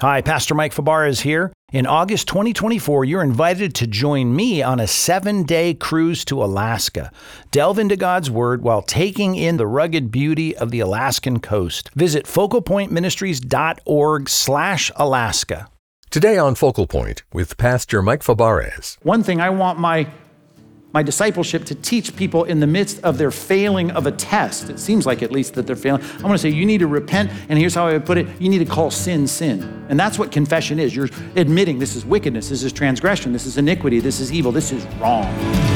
[0.00, 1.52] Hi, Pastor Mike Fabarez here.
[1.74, 7.12] In August 2024, you're invited to join me on a seven day cruise to Alaska.
[7.50, 11.90] Delve into God's Word while taking in the rugged beauty of the Alaskan coast.
[11.94, 15.68] Visit focalpointministries.org slash Alaska.
[16.08, 18.96] Today on Focal Point with Pastor Mike Fabarez.
[19.02, 20.10] One thing I want my
[20.92, 24.70] my discipleship to teach people in the midst of their failing of a test.
[24.70, 26.02] It seems like at least that they're failing.
[26.02, 28.26] I want to say you need to repent, and here's how I would put it
[28.40, 29.86] you need to call sin sin.
[29.88, 30.94] And that's what confession is.
[30.94, 34.72] You're admitting this is wickedness, this is transgression, this is iniquity, this is evil, this
[34.72, 35.69] is wrong.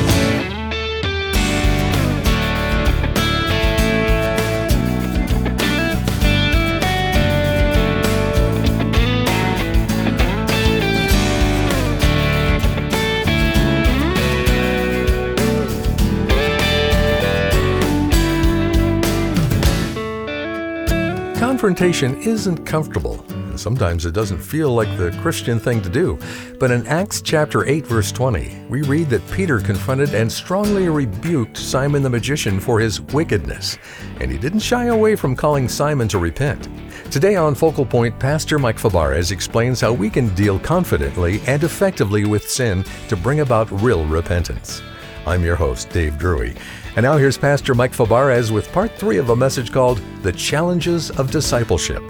[21.55, 23.25] Confrontation isn't comfortable.
[23.29, 26.19] And sometimes it doesn't feel like the Christian thing to do.
[26.59, 31.57] But in Acts chapter 8 verse 20, we read that Peter confronted and strongly rebuked
[31.57, 33.79] Simon the magician for his wickedness,
[34.19, 36.69] and he didn't shy away from calling Simon to repent.
[37.13, 42.25] Today on Focal Point, Pastor Mike Fabarez explains how we can deal confidently and effectively
[42.25, 44.83] with sin to bring about real repentance.
[45.25, 46.57] I'm your host, Dave Drury.
[46.97, 51.11] And now here's Pastor Mike Fabarez with part three of a message called The Challenges
[51.11, 52.01] of Discipleship.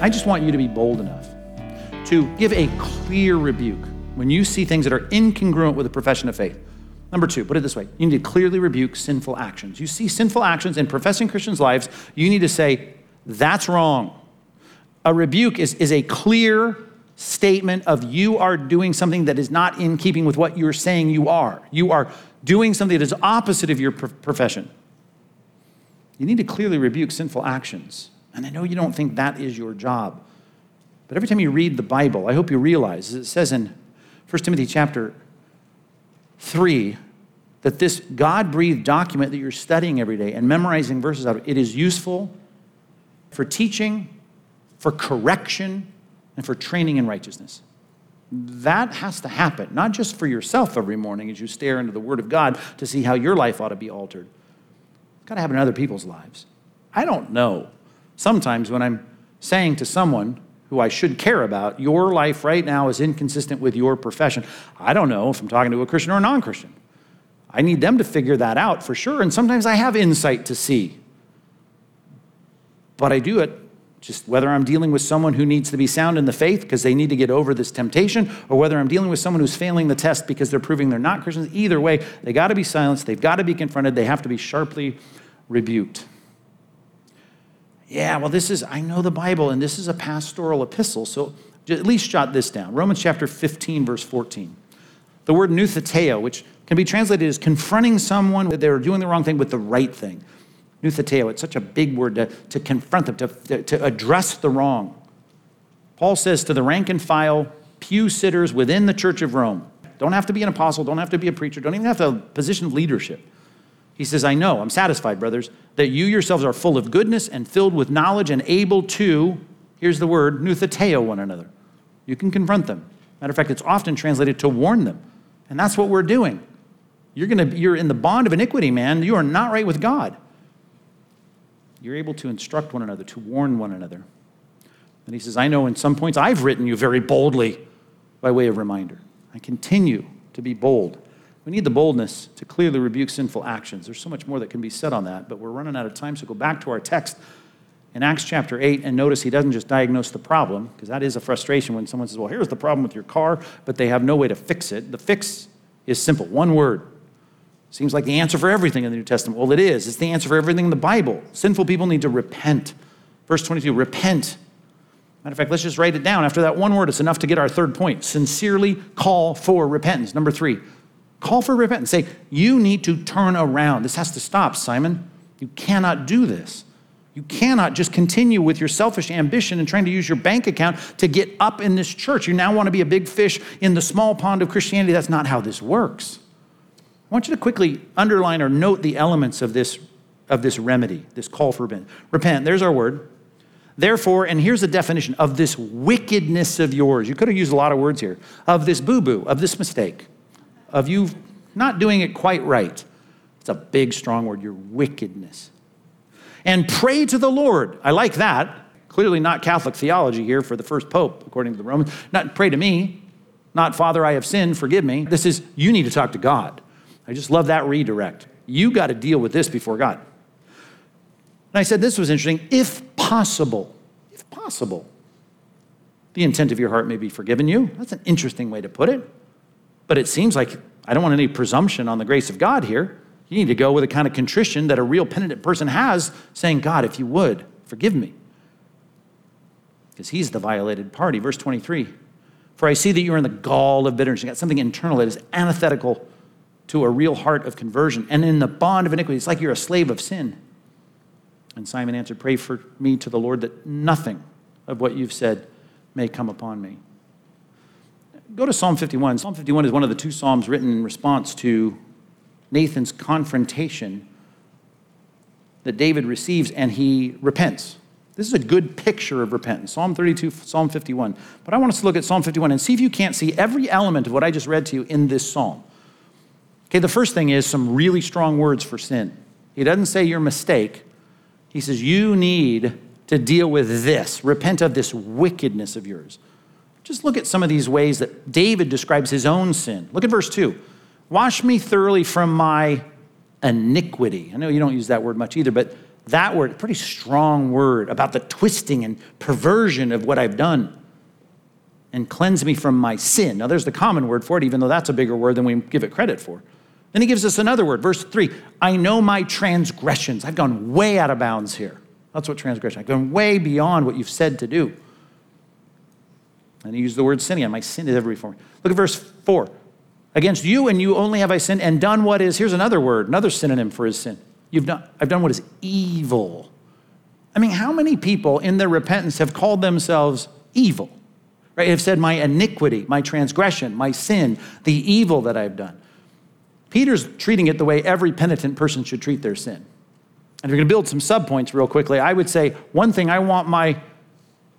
[0.00, 1.28] I just want you to be bold enough
[2.06, 6.30] to give a clear rebuke when you see things that are incongruent with the profession
[6.30, 6.58] of faith.
[7.12, 9.78] Number two, put it this way you need to clearly rebuke sinful actions.
[9.78, 12.94] You see sinful actions in professing Christians' lives, you need to say,
[13.26, 14.18] that's wrong.
[15.04, 16.78] A rebuke is, is a clear
[17.18, 21.10] statement of you are doing something that is not in keeping with what you're saying
[21.10, 21.60] you are.
[21.72, 22.12] You are
[22.44, 24.70] doing something that is opposite of your profession.
[26.16, 28.10] You need to clearly rebuke sinful actions.
[28.34, 30.22] And I know you don't think that is your job.
[31.08, 33.74] But every time you read the Bible, I hope you realize it says in
[34.30, 35.12] 1 Timothy chapter
[36.38, 36.98] 3
[37.62, 41.48] that this God breathed document that you're studying every day and memorizing verses out of,
[41.48, 42.30] it is useful
[43.32, 44.08] for teaching,
[44.78, 45.92] for correction,
[46.38, 47.62] and for training in righteousness.
[48.30, 51.98] That has to happen, not just for yourself every morning as you stare into the
[51.98, 54.28] Word of God to see how your life ought to be altered.
[55.16, 56.46] It's got to happen in other people's lives.
[56.94, 57.70] I don't know.
[58.14, 59.04] Sometimes when I'm
[59.40, 60.38] saying to someone
[60.70, 64.44] who I should care about, your life right now is inconsistent with your profession,
[64.78, 66.72] I don't know if I'm talking to a Christian or a non Christian.
[67.50, 69.22] I need them to figure that out for sure.
[69.22, 71.00] And sometimes I have insight to see.
[72.96, 73.58] But I do it
[74.00, 76.82] just whether I'm dealing with someone who needs to be sound in the faith because
[76.82, 79.88] they need to get over this temptation, or whether I'm dealing with someone who's failing
[79.88, 83.06] the test because they're proving they're not Christians, either way, they got to be silenced,
[83.06, 84.96] they've got to be confronted, they have to be sharply
[85.48, 86.04] rebuked.
[87.88, 91.34] Yeah, well, this is, I know the Bible, and this is a pastoral epistle, so
[91.68, 94.54] at least jot this down Romans chapter 15, verse 14.
[95.24, 99.24] The word noutheteo, which can be translated as confronting someone that they're doing the wrong
[99.24, 100.24] thing with the right thing.
[100.82, 105.00] Noutheteo, it's such a big word to, to confront them, to, to address the wrong.
[105.96, 107.50] Paul says to the rank and file
[107.80, 109.68] pew sitters within the church of Rome,
[109.98, 111.96] don't have to be an apostle, don't have to be a preacher, don't even have
[111.96, 113.20] to have a position of leadership.
[113.94, 117.48] He says, I know, I'm satisfied, brothers, that you yourselves are full of goodness and
[117.48, 119.38] filled with knowledge and able to,
[119.80, 121.50] here's the word, noutheteo one another.
[122.06, 122.88] You can confront them.
[123.20, 125.02] Matter of fact, it's often translated to warn them.
[125.50, 126.46] And that's what we're doing.
[127.14, 129.02] You're, gonna, you're in the bond of iniquity, man.
[129.02, 130.16] You are not right with God.
[131.80, 134.02] You're able to instruct one another, to warn one another.
[135.06, 137.66] And he says, I know in some points I've written you very boldly
[138.20, 138.98] by way of reminder.
[139.34, 141.00] I continue to be bold.
[141.44, 143.86] We need the boldness to clearly rebuke sinful actions.
[143.86, 145.94] There's so much more that can be said on that, but we're running out of
[145.94, 147.16] time, so go back to our text
[147.94, 151.16] in Acts chapter 8 and notice he doesn't just diagnose the problem, because that is
[151.16, 154.02] a frustration when someone says, Well, here's the problem with your car, but they have
[154.02, 154.92] no way to fix it.
[154.92, 155.48] The fix
[155.86, 156.82] is simple one word
[157.70, 159.38] Seems like the answer for everything in the New Testament.
[159.38, 159.86] Well, it is.
[159.86, 161.22] It's the answer for everything in the Bible.
[161.32, 162.74] Sinful people need to repent.
[163.26, 164.38] Verse 22 repent.
[165.22, 166.24] Matter of fact, let's just write it down.
[166.24, 168.04] After that one word, it's enough to get our third point.
[168.04, 170.14] Sincerely call for repentance.
[170.14, 170.60] Number three,
[171.20, 171.90] call for repentance.
[171.90, 173.82] Say, you need to turn around.
[173.82, 175.10] This has to stop, Simon.
[175.38, 176.64] You cannot do this.
[177.14, 180.78] You cannot just continue with your selfish ambition and trying to use your bank account
[180.98, 182.28] to get up in this church.
[182.28, 184.92] You now want to be a big fish in the small pond of Christianity.
[184.92, 186.20] That's not how this works.
[187.10, 189.78] I want you to quickly underline or note the elements of this,
[190.28, 191.88] of this remedy, this call for repent.
[192.10, 193.08] Repent, there's our word.
[193.76, 197.08] Therefore, and here's the definition of this wickedness of yours.
[197.08, 198.18] You could have used a lot of words here.
[198.46, 200.06] Of this boo boo, of this mistake,
[200.70, 201.08] of you
[201.54, 202.84] not doing it quite right.
[203.40, 205.50] It's a big, strong word, your wickedness.
[206.44, 207.78] And pray to the Lord.
[207.82, 208.64] I like that
[208.98, 211.92] clearly not Catholic theology here for the first pope, according to the Romans.
[212.10, 213.00] Not pray to me,
[213.54, 215.04] not Father, I have sinned, forgive me.
[215.04, 216.60] This is, you need to talk to God.
[217.08, 218.26] I just love that redirect.
[218.46, 219.98] You got to deal with this before God.
[219.98, 222.46] And I said this was interesting.
[222.50, 223.74] If possible,
[224.12, 224.86] if possible,
[226.12, 227.70] the intent of your heart may be forgiven you.
[227.78, 229.08] That's an interesting way to put it.
[229.86, 233.00] But it seems like I don't want any presumption on the grace of God here.
[233.28, 236.12] You need to go with a kind of contrition that a real penitent person has,
[236.34, 238.14] saying, God, if you would, forgive me.
[239.90, 241.18] Because he's the violated party.
[241.18, 241.88] Verse 23
[242.56, 244.22] For I see that you are in the gall of bitterness.
[244.22, 246.06] You got something internal that is antithetical
[246.68, 248.06] to a real heart of conversion.
[248.10, 250.36] And in the bond of iniquity, it's like you're a slave of sin.
[251.56, 254.22] And Simon answered, Pray for me to the Lord that nothing
[254.66, 255.48] of what you've said
[255.94, 256.76] may come upon me.
[258.34, 259.18] Go to Psalm 51.
[259.18, 261.76] Psalm 51 is one of the two Psalms written in response to
[262.50, 264.06] Nathan's confrontation
[265.64, 267.76] that David receives and he repents.
[268.14, 269.72] This is a good picture of repentance.
[269.72, 271.16] Psalm 32, Psalm 51.
[271.44, 273.32] But I want us to look at Psalm 51 and see if you can't see
[273.34, 275.62] every element of what I just read to you in this psalm.
[276.68, 279.16] Okay, the first thing is some really strong words for sin.
[279.54, 280.84] He doesn't say your mistake,
[281.48, 286.18] he says you need to deal with this, repent of this wickedness of yours.
[286.84, 289.88] Just look at some of these ways that David describes his own sin.
[289.92, 290.58] Look at verse 2.
[291.10, 292.82] Wash me thoroughly from my
[293.42, 294.30] iniquity.
[294.34, 295.74] I know you don't use that word much either, but
[296.06, 300.74] that word, pretty strong word about the twisting and perversion of what I've done.
[301.92, 303.38] And cleanse me from my sin.
[303.38, 305.54] Now, there's the common word for it, even though that's a bigger word than we
[305.56, 306.42] give it credit for.
[306.98, 308.28] Then he gives us another word, verse 3
[308.60, 310.24] I know my transgressions.
[310.24, 311.80] I've gone way out of bounds here.
[312.12, 312.80] That's what transgression.
[312.80, 314.74] I've gone way beyond what you've said to do.
[316.64, 317.48] And he used the word sinning.
[317.52, 318.34] My sin is every form.
[318.64, 319.48] Look at verse 4.
[320.16, 323.06] Against you and you only have I sinned and done what is, here's another word,
[323.06, 324.18] another synonym for his sin.
[324.50, 326.50] You've done, I've done what is evil.
[327.32, 330.90] I mean, how many people in their repentance have called themselves evil?
[331.54, 331.68] Right?
[331.68, 335.80] Have said, my iniquity, my transgression, my sin, the evil that I've done.
[336.70, 339.64] Peter's treating it the way every penitent person should treat their sin.
[340.42, 341.98] And we're going to build some subpoints real quickly.
[341.98, 343.80] I would say one thing I want my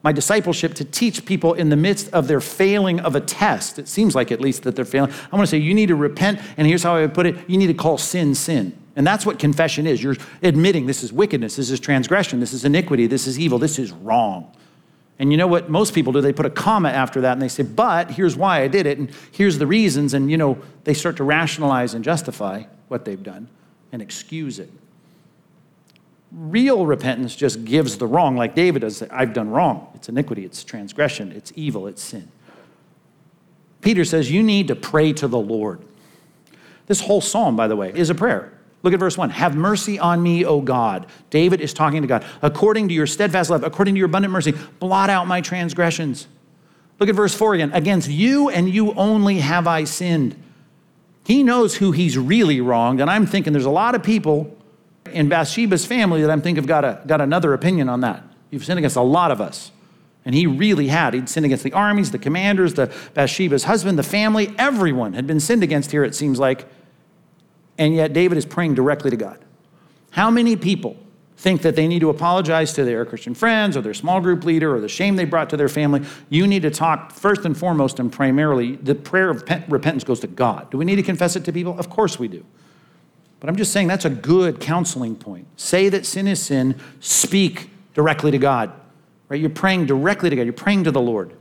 [0.01, 3.77] my discipleship to teach people in the midst of their failing of a test.
[3.77, 5.11] It seems like at least that they're failing.
[5.31, 7.37] I want to say you need to repent, and here's how I would put it
[7.49, 8.77] you need to call sin sin.
[8.95, 10.01] And that's what confession is.
[10.01, 13.79] You're admitting this is wickedness, this is transgression, this is iniquity, this is evil, this
[13.79, 14.51] is wrong.
[15.19, 16.21] And you know what most people do?
[16.21, 18.97] They put a comma after that and they say, but here's why I did it,
[18.97, 20.13] and here's the reasons.
[20.13, 23.49] And you know, they start to rationalize and justify what they've done
[23.91, 24.71] and excuse it.
[26.31, 29.01] Real repentance just gives the wrong, like David does.
[29.03, 29.91] I've done wrong.
[29.95, 32.31] It's iniquity, it's transgression, it's evil, it's sin.
[33.81, 35.81] Peter says, You need to pray to the Lord.
[36.85, 38.53] This whole psalm, by the way, is a prayer.
[38.81, 39.31] Look at verse 1.
[39.31, 41.05] Have mercy on me, O God.
[41.29, 42.25] David is talking to God.
[42.41, 46.27] According to your steadfast love, according to your abundant mercy, blot out my transgressions.
[46.99, 47.71] Look at verse 4 again.
[47.73, 50.41] Against you and you only have I sinned.
[51.25, 54.57] He knows who he's really wronged, and I'm thinking there's a lot of people
[55.11, 58.23] in Bathsheba's family that I'm thinking have got, a, got another opinion on that.
[58.49, 59.71] You've sinned against a lot of us.
[60.25, 61.13] And he really had.
[61.13, 64.53] He'd sinned against the armies, the commanders, the Bathsheba's husband, the family.
[64.57, 66.67] Everyone had been sinned against here, it seems like.
[67.79, 69.39] And yet David is praying directly to God.
[70.11, 70.97] How many people
[71.37, 74.75] think that they need to apologize to their Christian friends or their small group leader
[74.75, 76.01] or the shame they brought to their family?
[76.29, 80.27] You need to talk first and foremost and primarily, the prayer of repentance goes to
[80.27, 80.69] God.
[80.69, 81.79] Do we need to confess it to people?
[81.79, 82.45] Of course we do.
[83.39, 85.47] But I'm just saying that's a good counseling point.
[85.55, 88.73] Say that sin is sin, speak directly to God.
[89.29, 89.39] Right?
[89.39, 91.33] You're praying directly to God, you're praying to the Lord.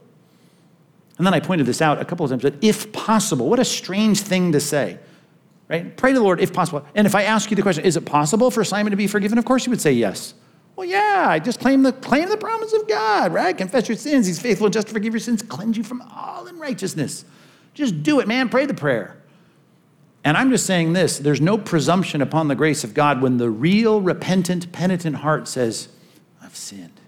[1.17, 3.65] And then I pointed this out a couple of times that if possible, what a
[3.65, 5.01] strange thing to say.
[5.69, 5.95] Right?
[5.97, 6.87] Pray to the Lord if possible.
[6.95, 9.37] And if I ask you the question, is it possible for Simon to be forgiven?
[9.39, 10.35] Of course you would say yes.
[10.77, 13.57] Well, yeah, I just claim the claim the promise of God, right?
[13.57, 14.27] Confess your sins.
[14.27, 17.25] He's faithful and just to forgive your sins, cleanse you from all unrighteousness.
[17.75, 18.49] Just do it, man.
[18.49, 19.21] Pray the prayer.
[20.25, 23.51] And I'm just saying this there's no presumption upon the grace of God when the
[23.51, 25.89] real, repentant, penitent heart says,
[26.41, 27.01] I've sinned.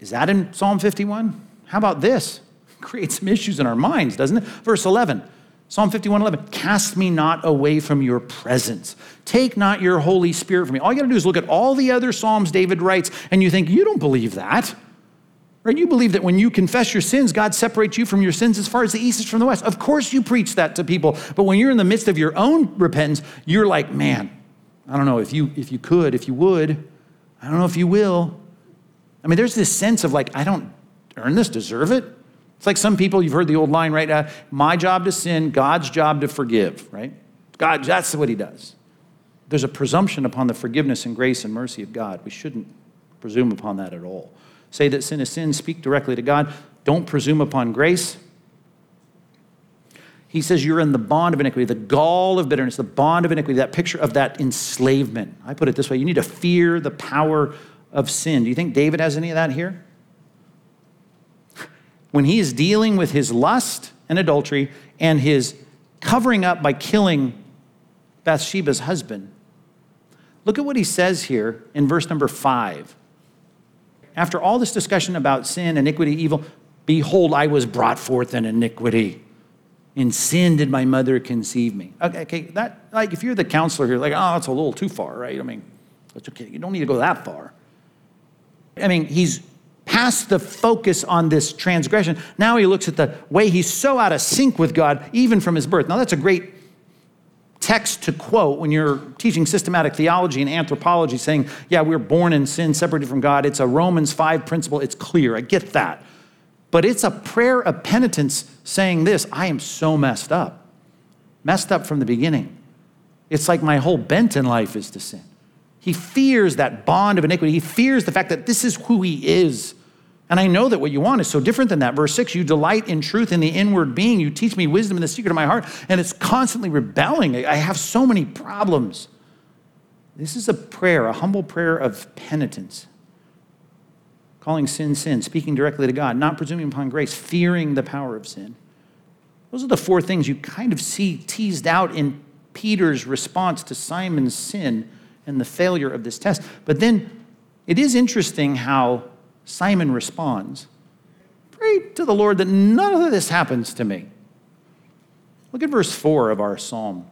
[0.00, 1.40] Is that in Psalm 51?
[1.66, 2.40] How about this?
[2.80, 4.42] Creates some issues in our minds, doesn't it?
[4.42, 5.22] Verse 11.
[5.72, 8.94] Psalm 51 11, cast me not away from your presence.
[9.24, 10.80] Take not your Holy Spirit from me.
[10.80, 13.42] All you got to do is look at all the other Psalms David writes, and
[13.42, 14.74] you think, you don't believe that.
[15.62, 15.78] Right?
[15.78, 18.68] You believe that when you confess your sins, God separates you from your sins as
[18.68, 19.64] far as the east is from the west.
[19.64, 21.16] Of course, you preach that to people.
[21.36, 24.30] But when you're in the midst of your own repentance, you're like, man,
[24.86, 26.86] I don't know if you if you could, if you would,
[27.40, 28.38] I don't know if you will.
[29.24, 30.70] I mean, there's this sense of like, I don't
[31.16, 32.04] earn this, deserve it.
[32.62, 34.08] It's like some people, you've heard the old line, right?
[34.08, 37.12] Uh, My job to sin, God's job to forgive, right?
[37.58, 38.76] God, that's what he does.
[39.48, 42.20] There's a presumption upon the forgiveness and grace and mercy of God.
[42.24, 42.68] We shouldn't
[43.20, 44.32] presume upon that at all.
[44.70, 46.52] say that sin is sin, speak directly to God.
[46.84, 48.16] Don't presume upon grace.
[50.28, 53.32] He says you're in the bond of iniquity, the gall of bitterness, the bond of
[53.32, 55.34] iniquity, that picture of that enslavement.
[55.44, 57.56] I put it this way you need to fear the power
[57.90, 58.44] of sin.
[58.44, 59.84] Do you think David has any of that here?
[62.12, 65.56] When he is dealing with his lust and adultery and his
[66.00, 67.42] covering up by killing
[68.22, 69.32] Bathsheba's husband,
[70.44, 72.94] look at what he says here in verse number five.
[74.14, 76.44] After all this discussion about sin, iniquity, evil,
[76.84, 79.24] behold, I was brought forth in iniquity.
[79.94, 81.94] In sin did my mother conceive me.
[82.00, 84.88] Okay, okay, that like if you're the counselor here, like, oh, that's a little too
[84.88, 85.38] far, right?
[85.38, 85.62] I mean,
[86.12, 86.46] that's okay.
[86.46, 87.52] You don't need to go that far.
[88.76, 89.40] I mean, he's
[89.84, 92.18] past the focus on this transgression.
[92.38, 95.54] Now he looks at the way he's so out of sync with God, even from
[95.54, 95.88] his birth.
[95.88, 96.54] Now, that's a great
[97.60, 102.46] text to quote when you're teaching systematic theology and anthropology, saying, yeah, we're born in
[102.46, 103.46] sin, separated from God.
[103.46, 104.80] It's a Romans 5 principle.
[104.80, 105.36] It's clear.
[105.36, 106.02] I get that.
[106.70, 110.66] But it's a prayer of penitence saying this I am so messed up,
[111.44, 112.56] messed up from the beginning.
[113.30, 115.24] It's like my whole bent in life is to sin.
[115.82, 117.52] He fears that bond of iniquity.
[117.52, 119.74] He fears the fact that this is who he is.
[120.30, 121.94] And I know that what you want is so different than that.
[121.94, 124.20] Verse 6 You delight in truth in the inward being.
[124.20, 125.64] You teach me wisdom in the secret of my heart.
[125.88, 127.34] And it's constantly rebelling.
[127.44, 129.08] I have so many problems.
[130.14, 132.86] This is a prayer, a humble prayer of penitence
[134.38, 138.26] calling sin sin, speaking directly to God, not presuming upon grace, fearing the power of
[138.26, 138.54] sin.
[139.50, 142.22] Those are the four things you kind of see teased out in
[142.52, 144.88] Peter's response to Simon's sin
[145.26, 146.42] and the failure of this test.
[146.64, 147.24] But then
[147.66, 149.04] it is interesting how
[149.44, 150.66] Simon responds
[151.50, 154.08] Pray to the Lord that none of this happens to me.
[155.52, 157.06] Look at verse 4 of our psalm.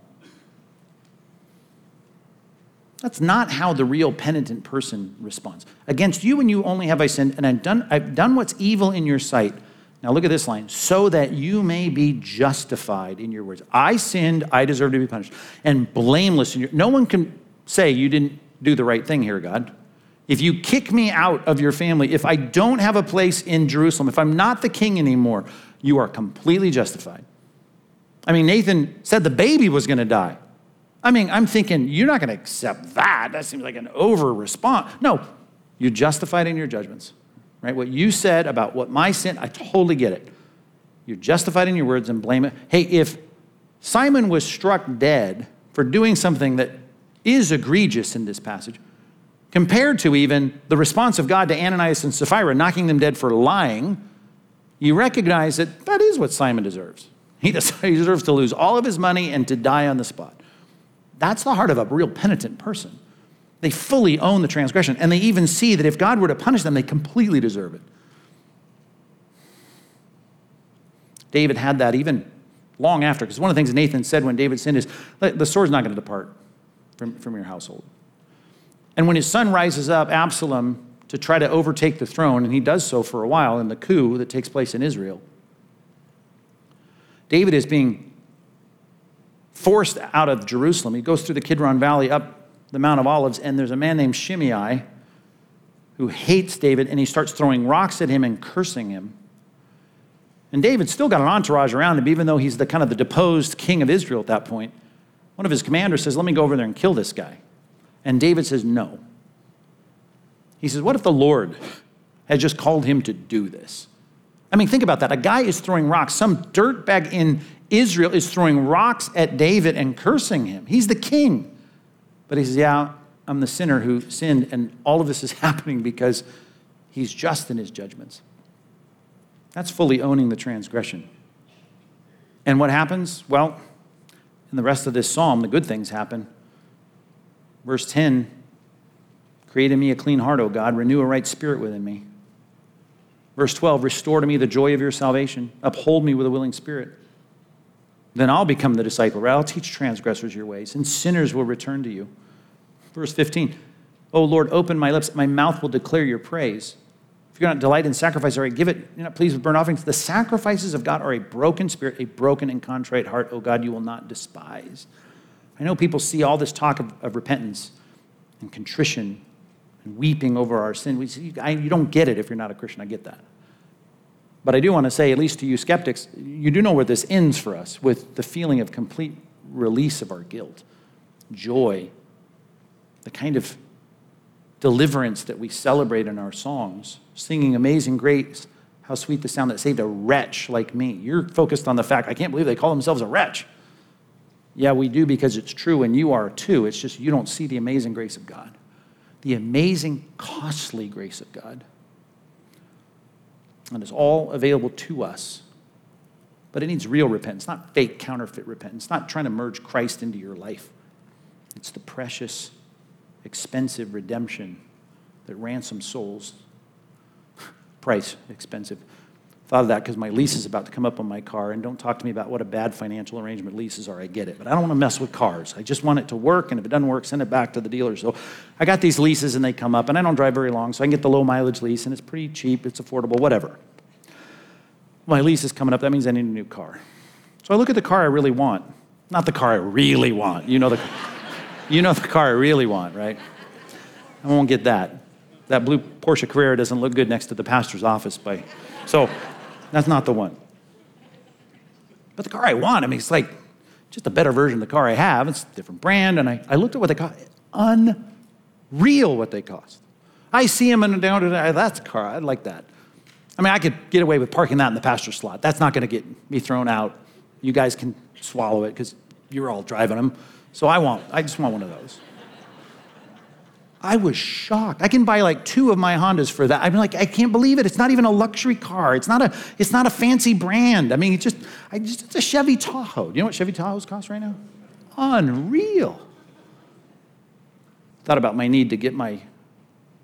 [3.00, 5.66] That's not how the real penitent person responds.
[5.86, 8.90] Against you and you only have I sinned, and I've done, I've done what's evil
[8.90, 9.54] in your sight.
[10.02, 13.62] Now look at this line so that you may be justified in your words.
[13.70, 16.70] I sinned, I deserve to be punished, and blameless in your.
[16.72, 17.38] No one can
[17.70, 19.74] say you didn't do the right thing here, God.
[20.26, 23.68] If you kick me out of your family, if I don't have a place in
[23.68, 25.44] Jerusalem, if I'm not the king anymore,
[25.80, 27.24] you are completely justified.
[28.26, 30.36] I mean, Nathan said the baby was going to die.
[31.02, 33.30] I mean, I'm thinking, you're not going to accept that.
[33.32, 34.92] That seems like an over response.
[35.00, 35.24] No,
[35.78, 37.12] you're justified in your judgments,
[37.62, 37.74] right?
[37.74, 40.28] What you said about what my sin, I totally get it.
[41.06, 42.52] You're justified in your words and blame it.
[42.68, 43.16] Hey, if
[43.80, 46.70] Simon was struck dead for doing something that
[47.24, 48.80] is egregious in this passage,
[49.50, 53.30] compared to even the response of God to Ananias and Sapphira, knocking them dead for
[53.30, 54.08] lying,
[54.78, 57.08] you recognize that that is what Simon deserves.
[57.40, 60.40] He deserves to lose all of his money and to die on the spot.
[61.18, 62.98] That's the heart of a real penitent person.
[63.60, 66.62] They fully own the transgression, and they even see that if God were to punish
[66.62, 67.82] them, they completely deserve it.
[71.30, 72.30] David had that even
[72.78, 75.70] long after, because one of the things Nathan said when David sinned is, the sword's
[75.70, 76.34] not going to depart
[77.00, 77.82] from, from your household.
[78.94, 82.60] And when his son rises up, Absalom, to try to overtake the throne, and he
[82.60, 85.22] does so for a while in the coup that takes place in Israel,
[87.30, 88.12] David is being
[89.54, 90.92] forced out of Jerusalem.
[90.92, 93.96] He goes through the Kidron Valley up the Mount of Olives, and there's a man
[93.96, 94.82] named Shimei
[95.96, 99.14] who hates David, and he starts throwing rocks at him and cursing him.
[100.52, 102.94] And David's still got an entourage around him, even though he's the kind of the
[102.94, 104.74] deposed king of Israel at that point.
[105.40, 107.38] One of his commanders says, Let me go over there and kill this guy.
[108.04, 108.98] And David says, No.
[110.58, 111.56] He says, What if the Lord
[112.26, 113.86] had just called him to do this?
[114.52, 115.10] I mean, think about that.
[115.10, 116.12] A guy is throwing rocks.
[116.12, 120.66] Some dirtbag in Israel is throwing rocks at David and cursing him.
[120.66, 121.56] He's the king.
[122.28, 122.92] But he says, Yeah,
[123.26, 126.22] I'm the sinner who sinned, and all of this is happening because
[126.90, 128.20] he's just in his judgments.
[129.52, 131.08] That's fully owning the transgression.
[132.44, 133.24] And what happens?
[133.26, 133.58] Well,
[134.50, 136.26] in the rest of this psalm, the good things happen.
[137.64, 138.30] Verse 10
[139.48, 142.04] Create in me a clean heart, O God, renew a right spirit within me.
[143.36, 146.52] Verse 12 Restore to me the joy of your salvation, uphold me with a willing
[146.52, 146.90] spirit.
[148.14, 149.26] Then I'll become the disciple.
[149.26, 152.08] I'll teach transgressors your ways, and sinners will return to you.
[152.92, 153.56] Verse 15
[154.12, 156.76] Oh Lord, open my lips, my mouth will declare your praise.
[157.40, 158.76] You're not delight in sacrifice, right, give it.
[158.94, 159.82] You're not pleased with burnt offerings.
[159.82, 163.30] The sacrifices of God are a broken spirit, a broken and contrite heart.
[163.32, 164.86] Oh God, you will not despise.
[165.58, 167.72] I know people see all this talk of, of repentance
[168.42, 169.24] and contrition
[169.86, 170.98] and weeping over our sin.
[170.98, 172.82] We see, I, you don't get it if you're not a Christian.
[172.82, 173.20] I get that.
[174.44, 176.84] But I do want to say, at least to you skeptics, you do know where
[176.84, 179.16] this ends for us with the feeling of complete
[179.50, 180.62] release of our guilt,
[181.32, 181.88] joy,
[183.04, 183.56] the kind of
[184.60, 188.46] deliverance that we celebrate in our songs, singing Amazing Grace,
[188.82, 190.92] how sweet the sound that saved a wretch like me.
[190.92, 193.46] You're focused on the fact, I can't believe they call themselves a wretch.
[194.54, 196.66] Yeah, we do because it's true, and you are too.
[196.66, 198.56] It's just you don't see the amazing grace of God,
[199.22, 201.64] the amazing, costly grace of God.
[203.72, 205.42] And it's all available to us.
[206.52, 210.18] But it needs real repentance, not fake counterfeit repentance, not trying to merge Christ into
[210.18, 210.68] your life.
[211.54, 212.50] It's the precious,
[213.24, 214.60] expensive redemption
[215.26, 216.34] that ransoms souls.
[217.80, 218.78] Price expensive.
[219.50, 221.60] Thought of that because my lease is about to come up on my car, and
[221.60, 224.00] don't talk to me about what a bad financial arrangement leases are.
[224.00, 225.54] I get it, but I don't want to mess with cars.
[225.56, 227.60] I just want it to work, and if it doesn't work, send it back to
[227.60, 227.96] the dealer.
[227.96, 228.14] So
[228.60, 230.84] I got these leases, and they come up, and I don't drive very long, so
[230.84, 233.58] I can get the low mileage lease, and it's pretty cheap, it's affordable, whatever.
[235.06, 236.80] My lease is coming up, that means I need a new car.
[237.42, 238.64] So I look at the car I really want,
[239.10, 240.48] not the car I really want.
[240.48, 240.80] You know the,
[241.70, 243.18] you know the car I really want, right?
[244.24, 244.96] I won't get that.
[245.48, 248.44] That blue Porsche Carrera doesn't look good next to the pastor's office by.
[248.86, 249.08] So
[249.72, 250.36] that's not the one.
[252.16, 253.30] But the car I want, I mean, it's like
[253.90, 255.26] just a better version of the car I have.
[255.28, 256.18] It's a different brand.
[256.18, 257.18] And I, I looked at what they cost.
[257.54, 259.80] Unreal what they cost.
[260.32, 262.06] I see them and down to that's a car.
[262.06, 262.64] I'd like that.
[263.38, 265.40] I mean, I could get away with parking that in the pasture slot.
[265.40, 266.96] That's not going to get me thrown out.
[267.40, 268.94] You guys can swallow it because
[269.30, 270.16] you're all driving them.
[270.52, 271.98] So I want, I just want one of those.
[273.82, 274.82] I was shocked.
[274.82, 276.62] I can buy like two of my Hondas for that.
[276.62, 277.64] I'm like, I can't believe it.
[277.64, 278.94] It's not even a luxury car.
[278.94, 280.92] It's not a, it's not a fancy brand.
[280.92, 281.36] I mean, it's just,
[281.72, 283.10] I just, it's a Chevy Tahoe.
[283.10, 284.34] Do you know what Chevy Tahoes cost right now?
[284.98, 285.98] Unreal.
[288.04, 289.22] Thought about my need to get my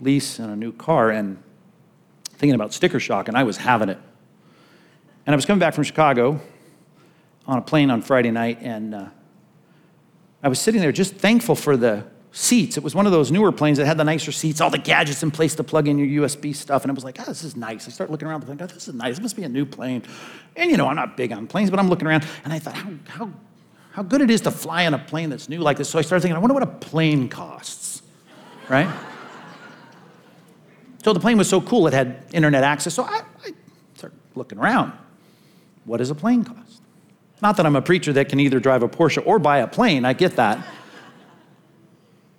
[0.00, 1.42] lease and a new car and
[2.24, 3.98] thinking about sticker shock, and I was having it.
[5.26, 6.40] And I was coming back from Chicago
[7.46, 9.08] on a plane on Friday night, and uh,
[10.42, 12.04] I was sitting there just thankful for the
[12.36, 12.76] seats.
[12.76, 15.22] It was one of those newer planes that had the nicer seats, all the gadgets
[15.22, 16.84] in place to plug in your USB stuff.
[16.84, 17.88] And it was like, oh, this is nice.
[17.88, 19.18] I start looking around and think, oh, this is nice.
[19.18, 20.02] It must be a new plane.
[20.54, 22.74] And you know, I'm not big on planes, but I'm looking around and I thought,
[22.74, 23.32] how, how,
[23.92, 25.88] how good it is to fly on a plane that's new like this.
[25.88, 28.02] So I started thinking, I wonder what a plane costs,
[28.68, 28.94] right?
[31.02, 32.92] so the plane was so cool, it had internet access.
[32.92, 33.52] So I, I
[33.94, 34.92] started looking around.
[35.86, 36.82] What does a plane cost?
[37.42, 40.04] Not that I'm a preacher that can either drive a Porsche or buy a plane,
[40.04, 40.66] I get that.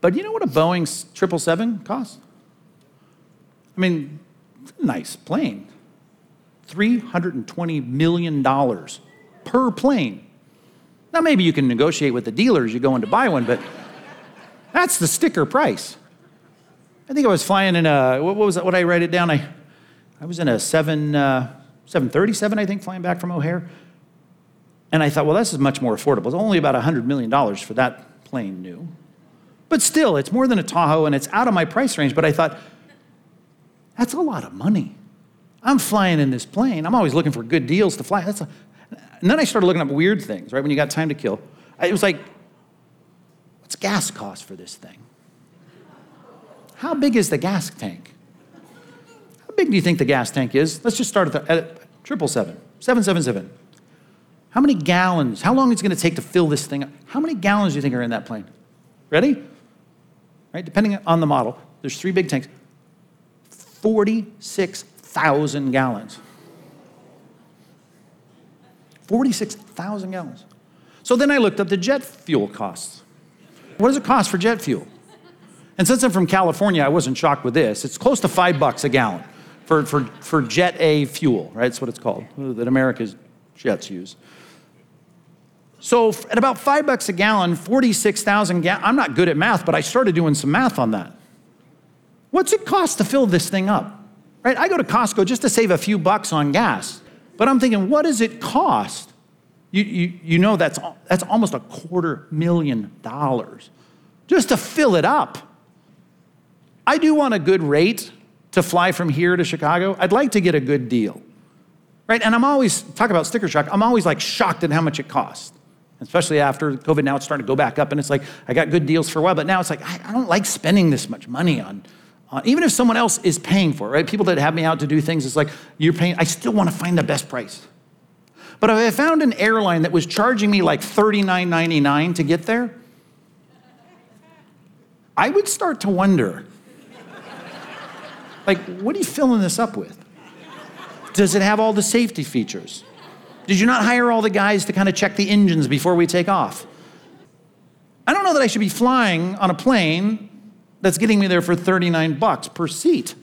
[0.02, 2.20] But you know what a Boeing 777 costs?
[3.76, 4.20] I mean,
[4.82, 5.68] nice plane.
[6.68, 8.44] $320 million
[9.46, 10.28] per plane.
[11.14, 13.60] Now, maybe you can negotiate with the dealers you go in to buy one, but
[14.74, 15.98] that's the sticker price.
[17.10, 19.12] I think I was flying in a, what was that, what did I write it
[19.12, 19.32] down?
[19.32, 19.48] I,
[20.20, 23.70] I was in a 7, uh, 737, I think, flying back from O'Hare.
[24.92, 26.28] And I thought, well, this is much more affordable.
[26.28, 28.88] It's only about $100 million for that plane new.
[29.70, 32.16] But still, it's more than a Tahoe and it's out of my price range.
[32.16, 32.58] But I thought,
[33.98, 34.96] that's a lot of money.
[35.64, 36.86] I'm flying in this plane.
[36.86, 38.22] I'm always looking for good deals to fly.
[38.22, 38.48] That's a,
[39.20, 40.62] and then I started looking up weird things, right?
[40.62, 41.42] When you got time to kill.
[41.82, 42.20] It was like,
[43.62, 45.00] what's gas cost for this thing?
[46.76, 48.14] How big is the gas tank?
[49.48, 50.84] How big do you think the gas tank is?
[50.86, 53.57] Let's just start at, the, at 777, 777.
[54.50, 55.42] How many gallons?
[55.42, 56.90] How long is it going to take to fill this thing up?
[57.06, 58.46] How many gallons do you think are in that plane?
[59.10, 59.44] Ready?
[60.58, 60.66] right?
[60.66, 62.48] Depending on the model, there's three big tanks.
[63.52, 66.18] 46,000 gallons.
[69.04, 70.46] 46,000 gallons.
[71.04, 73.04] So then I looked up the jet fuel costs.
[73.78, 74.88] What does it cost for jet fuel?
[75.78, 77.86] And since I'm from California, I wasn't shocked with this.
[77.86, 79.24] It's close to five bucks a gallon
[79.66, 81.66] for, for, for Jet A fuel, right?
[81.66, 83.16] That's what it's called, that America's
[83.58, 84.16] jets use.
[85.80, 89.76] So at about five bucks a gallon, 46,000 gallons, I'm not good at math, but
[89.76, 91.14] I started doing some math on that.
[92.32, 94.04] What's it cost to fill this thing up?
[94.44, 94.58] Right?
[94.58, 97.02] I go to Costco just to save a few bucks on gas.
[97.36, 99.14] But I'm thinking, what does it cost?
[99.72, 103.70] You, you, you know that's, that's almost a quarter million dollars
[104.28, 105.38] just to fill it up.
[106.86, 108.12] I do want a good rate
[108.52, 109.96] to fly from here to Chicago.
[110.00, 111.22] I'd like to get a good deal.
[112.08, 112.22] Right?
[112.22, 115.08] And I'm always, talk about sticker shock, I'm always like shocked at how much it
[115.08, 115.54] costs
[116.02, 117.04] especially after COVID.
[117.04, 119.20] Now it's starting to go back up, and it's like I got good deals for
[119.20, 121.84] a while, but now it's like I, I don't like spending this much money on.
[122.30, 124.08] on even if someone else is paying for it, right?
[124.08, 126.16] People that have me out to do things, it's like you're paying.
[126.18, 127.66] I still want to find the best price.
[128.60, 132.74] But if I found an airline that was charging me like $39.99 to get there,
[135.16, 136.46] I would start to wonder
[138.48, 140.07] like, what are you filling this up with?
[141.18, 142.84] Does it have all the safety features?
[143.48, 146.06] Did you not hire all the guys to kind of check the engines before we
[146.06, 146.68] take off?
[148.06, 150.30] I don't know that I should be flying on a plane
[150.82, 153.16] that's getting me there for 39 bucks per seat.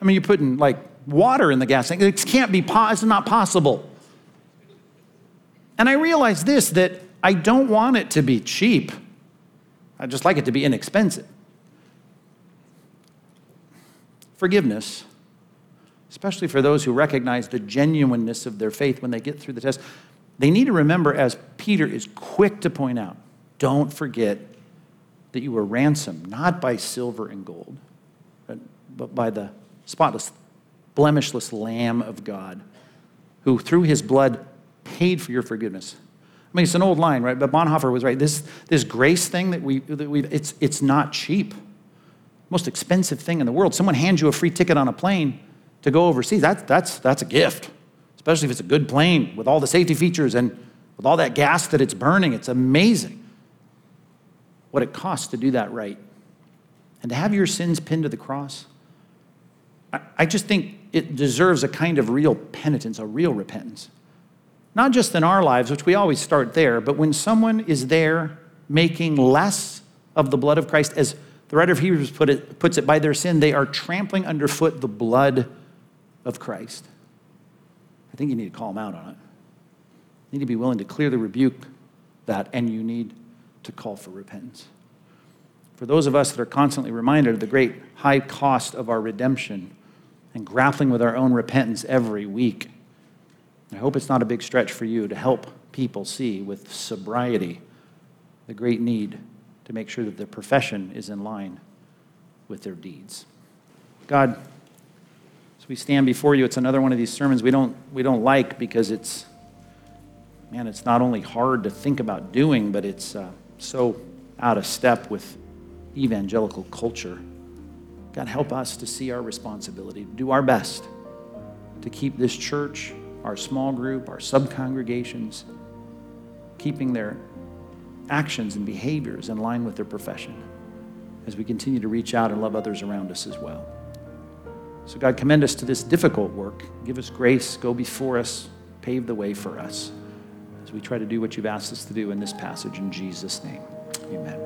[0.00, 2.00] I mean, you're putting like water in the gas tank.
[2.00, 3.86] It can't be, po- it's not possible.
[5.76, 8.90] And I realize this that I don't want it to be cheap.
[9.98, 11.26] I just like it to be inexpensive.
[14.38, 15.04] Forgiveness,
[16.10, 19.60] especially for those who recognize the genuineness of their faith when they get through the
[19.60, 19.80] test,
[20.38, 23.16] they need to remember, as Peter is quick to point out,
[23.58, 24.38] don't forget
[25.32, 27.76] that you were ransomed not by silver and gold,
[28.46, 28.58] but,
[28.96, 29.50] but by the
[29.84, 30.32] spotless,
[30.94, 32.60] blemishless Lamb of God,
[33.42, 34.46] who through his blood
[34.84, 35.96] paid for your forgiveness.
[35.98, 37.38] I mean, it's an old line, right?
[37.38, 38.18] But Bonhoeffer was right.
[38.18, 41.52] This, this grace thing that, we, that we it's, it's not cheap.
[42.48, 43.74] Most expensive thing in the world.
[43.74, 45.40] Someone hands you a free ticket on a plane
[45.88, 46.40] to go overseas.
[46.40, 47.70] That's, that's, that's a gift,
[48.16, 50.50] especially if it's a good plane with all the safety features and
[50.96, 52.32] with all that gas that it's burning.
[52.32, 53.24] It's amazing
[54.70, 55.98] what it costs to do that right.
[57.02, 58.66] And to have your sins pinned to the cross,
[59.92, 63.88] I, I just think it deserves a kind of real penitence, a real repentance.
[64.74, 68.38] Not just in our lives, which we always start there, but when someone is there
[68.68, 69.82] making less
[70.14, 71.14] of the blood of Christ, as
[71.48, 74.80] the writer of Hebrews put it, puts it, by their sin, they are trampling underfoot
[74.80, 75.48] the blood
[76.28, 76.86] of Christ.
[78.12, 79.16] I think you need to call them out on it.
[80.30, 81.66] You need to be willing to clearly rebuke
[82.26, 83.14] that, and you need
[83.62, 84.68] to call for repentance.
[85.76, 89.00] For those of us that are constantly reminded of the great high cost of our
[89.00, 89.74] redemption
[90.34, 92.68] and grappling with our own repentance every week,
[93.72, 97.62] I hope it's not a big stretch for you to help people see with sobriety
[98.46, 99.18] the great need
[99.64, 101.60] to make sure that their profession is in line
[102.48, 103.24] with their deeds.
[104.06, 104.38] God,
[105.68, 108.58] we stand before you, it's another one of these sermons we don't, we don't like
[108.58, 109.26] because it's,
[110.50, 114.00] man, it's not only hard to think about doing, but it's uh, so
[114.40, 115.36] out of step with
[115.94, 117.18] evangelical culture.
[118.14, 120.84] God, help us to see our responsibility, do our best
[121.82, 122.92] to keep this church
[123.24, 125.44] our small group, our sub congregations,
[126.56, 127.16] keeping their
[128.08, 130.40] actions and behaviors in line with their profession
[131.26, 133.66] as we continue to reach out and love others around us as well.
[134.88, 136.62] So, God, commend us to this difficult work.
[136.86, 138.48] Give us grace, go before us,
[138.80, 139.92] pave the way for us
[140.64, 142.90] as we try to do what you've asked us to do in this passage in
[142.90, 143.60] Jesus' name.
[144.04, 144.40] Amen.